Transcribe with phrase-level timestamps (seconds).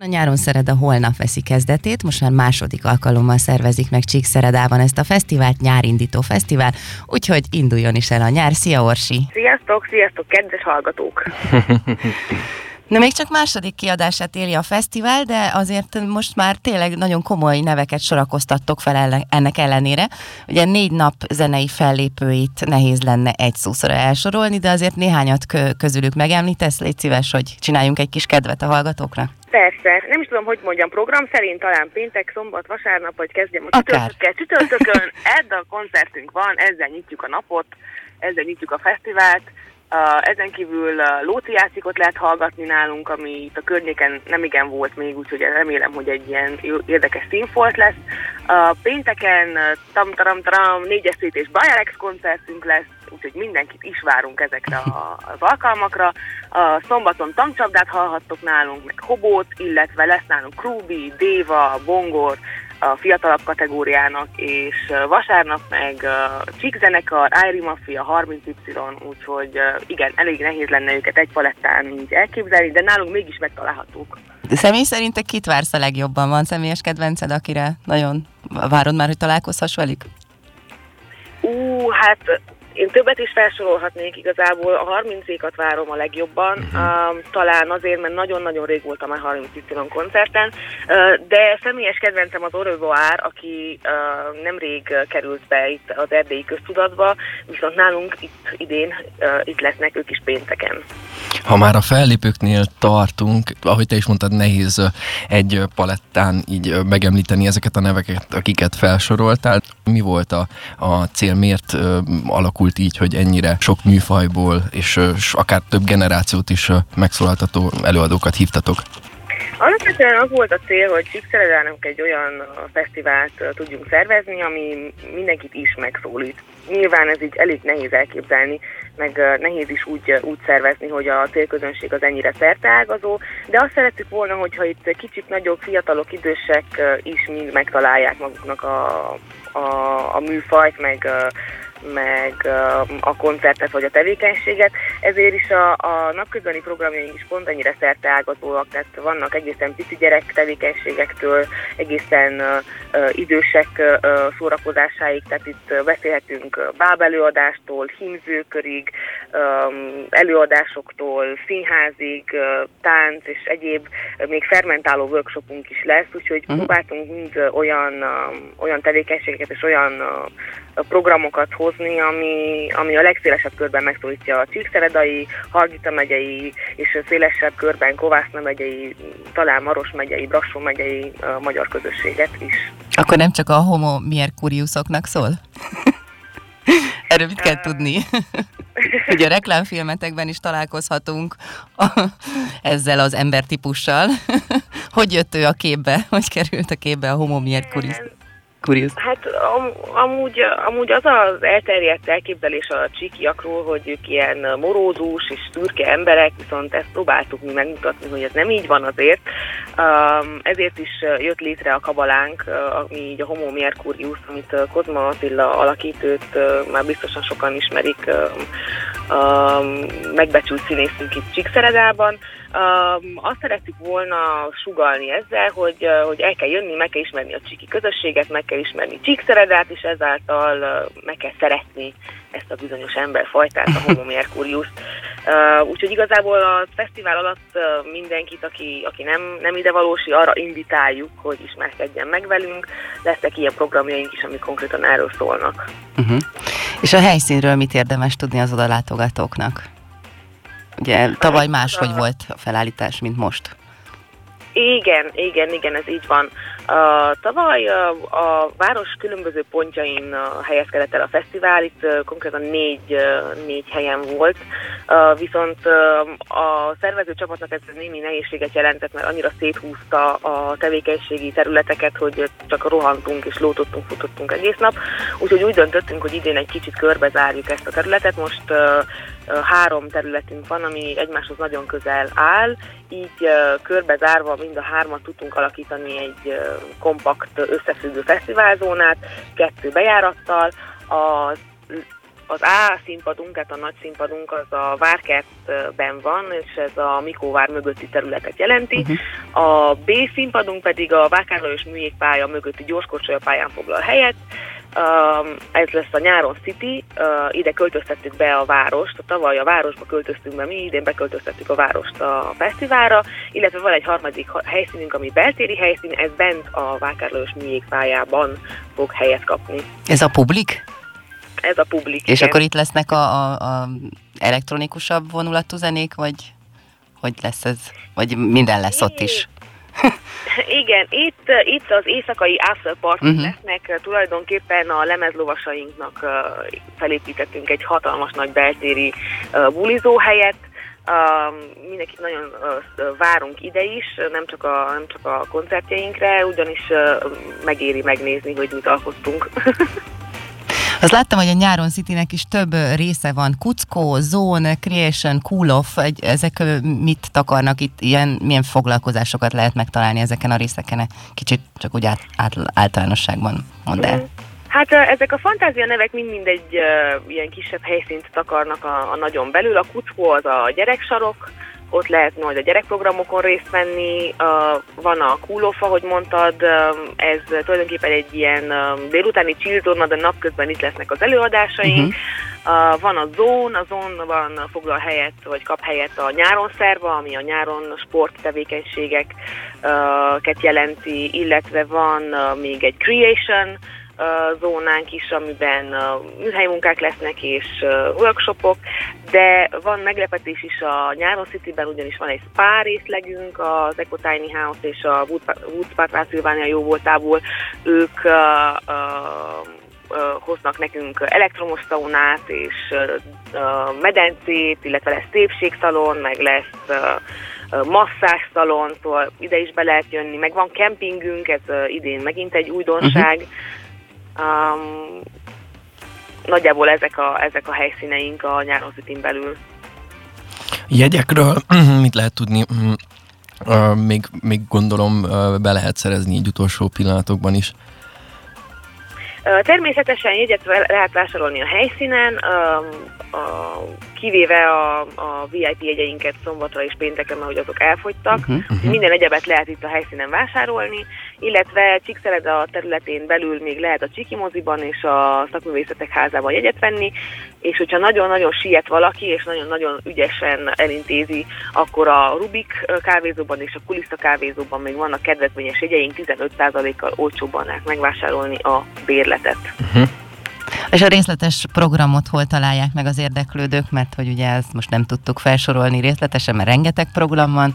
[0.00, 5.04] A nyáron Szereda holnap veszi kezdetét, most már második alkalommal szervezik meg Csíkszeredában ezt a
[5.04, 6.72] fesztivált, nyárindító fesztivál,
[7.06, 8.52] úgyhogy induljon is el a nyár.
[8.52, 9.20] Szia Orsi!
[9.32, 11.22] Sziasztok, sziasztok, kedves hallgatók!
[12.88, 17.60] Na még csak második kiadását éli a fesztivál, de azért most már tényleg nagyon komoly
[17.60, 20.08] neveket sorakoztattok fel ennek ellenére.
[20.48, 25.44] Ugye négy nap zenei fellépőit nehéz lenne egy szószora elsorolni, de azért néhányat
[25.78, 29.37] közülük megemlítesz, légy szíves, hogy csináljunk egy kis kedvet a hallgatóknak.
[29.50, 33.76] Persze, nem is tudom, hogy mondjam, program szerint talán péntek, szombat, vasárnap, vagy kezdjem a
[33.76, 34.32] csütörtökkel.
[34.32, 35.12] Csütörtökön
[35.48, 37.66] a koncertünk van, ezzel nyitjuk a napot,
[38.18, 39.50] ezzel nyitjuk a fesztivált.
[40.20, 44.96] Ezen kívül uh, Lóci játékot lehet hallgatni nálunk, ami itt a környéken nem igen volt
[44.96, 47.94] még, úgyhogy remélem, hogy egy ilyen érdekes színfolt lesz.
[48.82, 49.58] Pénteken
[49.92, 55.16] tam taram taram négyes szét és Bajarex koncertünk lesz, úgyhogy mindenkit is várunk ezekre a,
[55.32, 56.12] az alkalmakra.
[56.50, 62.38] A szombaton tankcsapdát hallhattok nálunk, meg Hobót, illetve lesz nálunk Krúbi, Déva, Bongor,
[62.78, 66.06] a fiatalabb kategóriának, és vasárnap meg
[66.58, 72.70] Csík zenekar, Irie Mafia, 30Y, úgyhogy igen, elég nehéz lenne őket egy palettán így elképzelni,
[72.70, 74.18] de nálunk mégis megtalálhatók.
[74.48, 76.28] De személy szerint te kit vársz a legjobban?
[76.28, 78.26] Van személyes kedvenced, akire nagyon
[78.68, 80.04] várod már, hogy találkozhass velük?
[81.40, 82.40] Ú, hát
[82.78, 87.16] én többet is felsorolhatnék igazából, a 30-ékat várom a legjobban, uh-huh.
[87.16, 90.52] uh, talán azért, mert nagyon-nagyon rég voltam a 30 y koncerten,
[90.88, 97.16] uh, de személyes kedvencem az Orövoár, aki uh, nemrég került be itt az erdélyi köztudatba,
[97.46, 100.82] viszont nálunk itt idén uh, itt lesznek ők is pénteken.
[101.44, 104.82] Ha már a fellépőknél tartunk, ahogy te is mondtad, nehéz
[105.28, 109.62] egy palettán így megemlíteni ezeket a neveket, akiket felsoroltál.
[109.84, 111.76] Mi volt a, a cél, miért
[112.26, 115.00] alakult így, hogy ennyire sok műfajból és
[115.32, 118.82] akár több generációt is megszólaltató előadókat hívtatok?
[119.98, 125.74] Alapvetően az volt a cél, hogy Csíkszeredának egy olyan fesztivált tudjunk szervezni, ami mindenkit is
[125.78, 126.42] megszólít.
[126.68, 128.60] Nyilván ez így elég nehéz elképzelni,
[128.96, 134.08] meg nehéz is úgy, úgy szervezni, hogy a célközönség az ennyire szerteágazó, de azt szerettük
[134.08, 136.64] volna, hogyha itt kicsit nagyobb, fiatalok, idősek
[137.02, 139.10] is mind megtalálják maguknak a,
[139.52, 139.66] a,
[140.14, 141.08] a műfajt, meg
[141.94, 142.34] meg
[143.00, 148.68] a koncertet vagy a tevékenységet, ezért is a, a napközbeni programjaink is pont ennyire szerteágazóak,
[148.68, 151.46] tehát vannak egészen pici gyerek tevékenységektől,
[151.78, 152.42] egészen
[153.12, 153.98] idősek
[154.38, 158.90] szórakozásáig, tehát itt beszélhetünk bábelőadástól, hímzőkörig,
[160.10, 162.24] előadásoktól, színházig,
[162.80, 163.88] tánc és egyéb,
[164.28, 166.56] még fermentáló workshopunk is lesz, úgyhogy uh-huh.
[166.56, 167.92] próbáltunk mind olyan,
[168.56, 170.02] olyan tevékenységeket és olyan
[170.88, 177.94] programokat hozni, ami, ami a legszélesebb körben megszólítja a Csíkszeredai, Hargita megyei és szélesebb körben
[177.94, 178.96] Kovászna megyei,
[179.32, 182.72] talán Maros megyei, Brassó megyei a magyar közösséget is.
[182.90, 185.28] Akkor nem csak a homo mercuriusoknak szól?
[187.08, 187.96] Erről mit kell tudni?
[189.14, 191.34] Ugye a reklámfilmetekben is találkozhatunk
[191.76, 191.86] a,
[192.62, 194.08] ezzel az embertípussal.
[194.96, 196.06] hogy jött ő a képbe?
[196.08, 198.00] Hogy került a képbe a homo mercurius?
[198.60, 198.92] Kurios.
[198.94, 205.40] Hát am, amúgy, amúgy az az elterjedt elképzelés a csikiakról, hogy ők ilyen morózus és
[205.52, 209.20] szürke emberek, viszont ezt próbáltuk mi megmutatni, hogy ez nem így van azért.
[210.42, 216.24] Ezért is jött létre a kabalánk, ami így a Homo Mercurius, amit Kozma Attila alakítőt
[216.72, 218.10] már biztosan sokan ismerik,
[220.14, 222.18] megbecsült színészünk itt Csíkszeredában.
[223.14, 227.66] Azt szerettük volna sugalni ezzel, hogy, hogy el kell jönni, meg kell ismerni a csiki
[227.66, 231.94] közösséget, meg kell ismerni Csíkszeredát, és ezáltal meg kell szeretni
[232.30, 234.66] ezt a bizonyos emberfajtát, a Homo Mercurius.
[235.28, 241.10] Uh, úgyhogy igazából a fesztivál alatt uh, mindenkit, aki, aki nem, nem idevalósi, arra invitáljuk,
[241.16, 242.66] hogy ismerkedjen meg velünk.
[243.02, 245.64] Lesznek ilyen programjaink is, amik konkrétan erről szólnak.
[245.96, 246.18] Uh-huh.
[246.80, 249.62] És a helyszínről mit érdemes tudni az odalátogatóknak?
[250.78, 253.56] Ugye tavaly máshogy volt a felállítás, mint most.
[254.52, 256.30] Igen, igen, igen, ez így van.
[256.68, 262.40] Uh, tavaly uh, a város különböző pontjain uh, helyezkedett el a fesztivál, itt uh, konkrétan
[262.40, 264.36] négy, uh, négy helyen volt,
[265.18, 271.96] viszont uh, a szervező csapatnak ez némi nehézséget jelentett, mert annyira széthúzta a tevékenységi területeket,
[271.96, 274.74] hogy csak rohantunk és lótottunk, futottunk egész nap,
[275.18, 278.84] úgyhogy úgy döntöttünk, hogy idén egy kicsit körbezárjuk ezt a területet, most uh,
[279.42, 282.56] három területünk van, ami egymáshoz nagyon közel áll,
[282.88, 283.28] így
[283.62, 286.38] körbezárva mind a hármat tudtunk alakítani egy
[286.78, 288.96] kompakt összefüggő fesztiválzónát,
[289.34, 290.50] kettő bejárattal,
[290.88, 291.32] a
[292.30, 297.48] az A színpadunk, tehát a nagy színpadunk az a Várkertben van, és ez a Mikóvár
[297.48, 298.76] mögötti területet jelenti.
[298.76, 299.44] Uh-huh.
[299.44, 303.18] A B színpadunk pedig a Vákárlajos műjégpálya mögötti gyorskocsója
[303.54, 304.14] foglal helyet.
[304.76, 309.44] Um, ez lesz a nyáron City, uh, ide költöztettük be a várost, a tavaly a
[309.44, 313.02] városba költöztünk be, mi idén beköltöztettük a várost a fesztiválra,
[313.32, 318.38] illetve van egy harmadik helyszínünk, ami beltéri helyszín, ez bent a Vákárlajos műjégpályában
[318.74, 319.58] fog helyet kapni.
[319.86, 320.64] Ez a publik?
[321.40, 322.08] Ez a publik.
[322.08, 322.28] És igen.
[322.28, 323.68] akkor itt lesznek a, a, a
[324.18, 326.14] elektronikusabb vonulatú zenék, vagy
[327.00, 327.58] hogy lesz ez?
[327.94, 329.28] Vagy minden lesz ott is?
[330.62, 333.22] Igen, itt, itt az éjszakai afterparty uh-huh.
[333.22, 336.06] lesznek, tulajdonképpen a lemezlovasainknak
[336.78, 338.92] felépítettünk egy hatalmas nagy beltéri
[339.52, 340.36] bulizóhelyet,
[340.90, 341.34] Uh,
[341.68, 347.12] mindenkit nagyon uh, várunk ide is, nem csak, a, nem csak a koncertjeinkre, ugyanis uh,
[347.44, 349.28] megéri megnézni, hogy mit alkottunk.
[350.80, 353.34] Azt láttam, hogy a nyáron Citynek is több része van.
[353.38, 360.00] Kuckó, Zone, Creation, Cool Off, egy, ezek mit takarnak itt, ilyen, milyen foglalkozásokat lehet megtalálni
[360.00, 360.86] ezeken a részeken?
[361.14, 363.96] Kicsit csak úgy át, át, általánosságban mondd el.
[363.96, 364.04] Mm.
[364.48, 369.30] Hát ezek a fantázia nevek mind-mind egy uh, ilyen kisebb helyszínt takarnak a, a nagyon
[369.30, 369.56] belül.
[369.56, 371.30] A kuckó az a gyereksarok,
[371.70, 374.14] ott lehet majd a gyerekprogramokon részt venni,
[374.74, 380.50] van a Cool ahogy mondtad, um, ez tulajdonképpen egy ilyen um, délutáni zone, de napközben
[380.50, 381.94] itt lesznek az előadásaink,
[382.44, 382.74] uh-huh.
[382.74, 387.16] uh, van a Zone, a Zone-ban foglal helyet, vagy kap helyet a nyáron szerva, ami
[387.16, 393.58] a nyáron sporttevékenységeket uh, jelenti, illetve van uh, még egy Creation,
[394.40, 395.76] zónánk is, amiben
[396.18, 397.46] műhelymunkák lesznek és
[397.96, 398.56] workshopok,
[399.10, 404.34] de van meglepetés is a Nyáron City-ben, ugyanis van egy spa részlegünk, az Eco Tiny
[404.34, 405.04] House és a
[405.54, 407.20] Woodspark Transylvania jó voltából.
[407.62, 408.12] Ők uh,
[408.66, 409.56] uh,
[410.20, 412.74] hoznak nekünk elektromos szaunát és
[413.80, 416.80] medencét, illetve lesz szépségszalon, meg lesz
[417.66, 423.16] masszásszalon, szóval ide is be lehet jönni, meg van kempingünk, ez idén megint egy újdonság,
[423.16, 423.32] uh-huh.
[424.18, 425.00] Um,
[426.26, 429.36] nagyjából ezek a, ezek a helyszíneink a nyáron belül.
[430.68, 431.36] Jegyekről
[431.84, 432.44] mit lehet tudni?
[433.46, 437.52] Uh, még, még gondolom uh, be lehet szerezni így utolsó pillanatokban is.
[439.42, 442.18] Természetesen jegyet lehet vásárolni a helyszínen,
[443.94, 448.18] kivéve a, a VIP jegyeinket szombatra és pénteken, mert hogy azok elfogytak.
[448.18, 448.70] Uh-huh, uh-huh.
[448.70, 450.86] Minden egyebet lehet itt a helyszínen vásárolni,
[451.20, 451.80] illetve
[452.24, 456.92] a területén belül még lehet a Csiki moziban és a szakművészetek házában jegyet venni,
[457.40, 463.60] és hogyha nagyon-nagyon siet valaki, és nagyon-nagyon ügyesen elintézi, akkor a Rubik kávézóban és a
[463.66, 469.38] Kulista kávézóban még vannak kedvezményes jegyeink, 15%-kal olcsóbban megvásárolni a bérletet.
[469.60, 469.88] Uh-huh.
[470.70, 474.84] És a részletes programot hol találják meg az érdeklődők, mert hogy ugye ezt most nem
[474.84, 477.54] tudtuk felsorolni részletesen, mert rengeteg program van,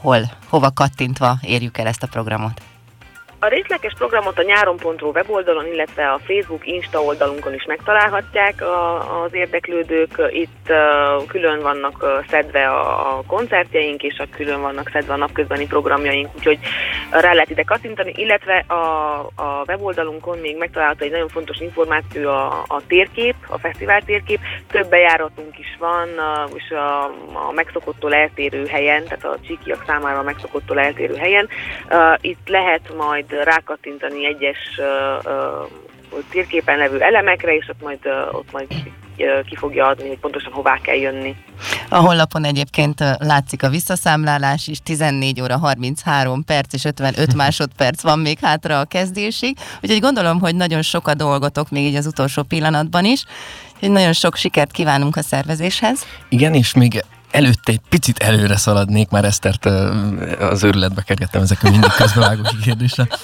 [0.00, 2.60] hol, hova kattintva érjük el ezt a programot?
[3.44, 8.62] A részleges programot a nyáron.ro weboldalon, illetve a Facebook, Insta oldalunkon is megtalálhatják
[9.24, 10.22] az érdeklődők.
[10.30, 10.72] Itt
[11.26, 16.58] külön vannak szedve a, koncertjeink, és a külön vannak szedve a napközbeni programjaink, úgyhogy
[17.10, 18.74] rá lehet ide kattintani, illetve a,
[19.34, 24.40] a weboldalunkon még megtalálható egy nagyon fontos információ a, a térkép, a fesztivál térkép.
[24.70, 26.08] Több bejáratunk is van,
[26.54, 27.04] és a,
[27.48, 31.48] a megszokottól eltérő helyen, tehát a csíkiak számára a megszokottól eltérő helyen.
[32.20, 34.58] Itt lehet majd rákattintani egyes
[36.30, 37.98] térképen levő elemekre, és ott majd,
[38.32, 38.66] ott majd
[39.46, 41.36] ki fogja adni, hogy pontosan hová kell jönni.
[41.88, 48.18] A honlapon egyébként látszik a visszaszámlálás is, 14 óra 33 perc és 55 másodperc van
[48.18, 52.42] még hátra a kezdésig, úgyhogy gondolom, hogy nagyon sok a dolgotok még így az utolsó
[52.42, 53.24] pillanatban is,
[53.74, 56.06] úgyhogy nagyon sok sikert kívánunk a szervezéshez.
[56.28, 59.64] Igen, és még előtte egy picit előre szaladnék, már Esztert
[60.40, 63.06] az őrületbe kergettem ezek a mindig közbevágó kérdésre.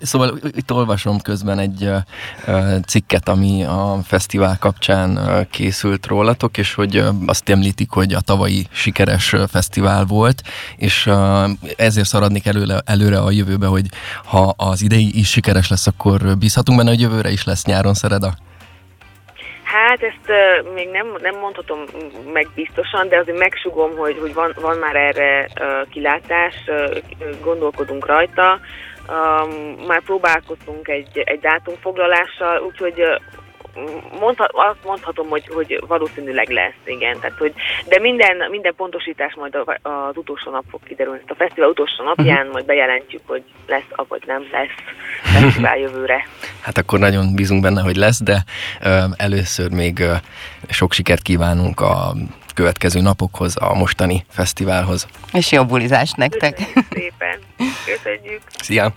[0.00, 1.90] szóval itt olvasom közben egy
[2.86, 9.34] cikket, ami a fesztivál kapcsán készült rólatok, és hogy azt említik, hogy a tavalyi sikeres
[9.48, 10.42] fesztivál volt,
[10.76, 11.10] és
[11.76, 13.86] ezért szaradnék előre, előre a jövőbe, hogy
[14.24, 18.34] ha az idei is sikeres lesz, akkor bízhatunk benne, hogy jövőre is lesz nyáron Szereda?
[19.86, 21.84] Hát ezt uh, még nem, nem mondhatom
[22.32, 26.96] meg biztosan, de azért megsugom, hogy, hogy van, van már erre uh, kilátás, uh,
[27.42, 28.60] gondolkodunk rajta.
[29.08, 29.50] Um,
[29.86, 33.16] már próbálkoztunk egy, egy dátumfoglalással, úgyhogy uh,
[34.20, 37.20] mondha, azt mondhatom, hogy, hogy valószínűleg lesz, igen.
[37.20, 37.52] Tehát, hogy,
[37.88, 41.20] de minden, minden pontosítás majd az utolsó nap fog kiderülni.
[41.26, 42.52] A fesztivál utolsó napján uh-huh.
[42.52, 44.68] majd bejelentjük, hogy lesz, vagy nem lesz
[45.22, 46.24] fesztivál jövőre.
[46.66, 48.44] Hát akkor nagyon bízunk benne, hogy lesz, de
[48.82, 50.14] ö, először még ö,
[50.68, 52.12] sok sikert kívánunk a
[52.54, 55.06] következő napokhoz, a mostani fesztiválhoz.
[55.32, 56.54] És jó bulizást nektek!
[56.54, 57.38] Köszönjük szépen!
[57.84, 58.40] Köszönjük!
[58.62, 58.92] Szia!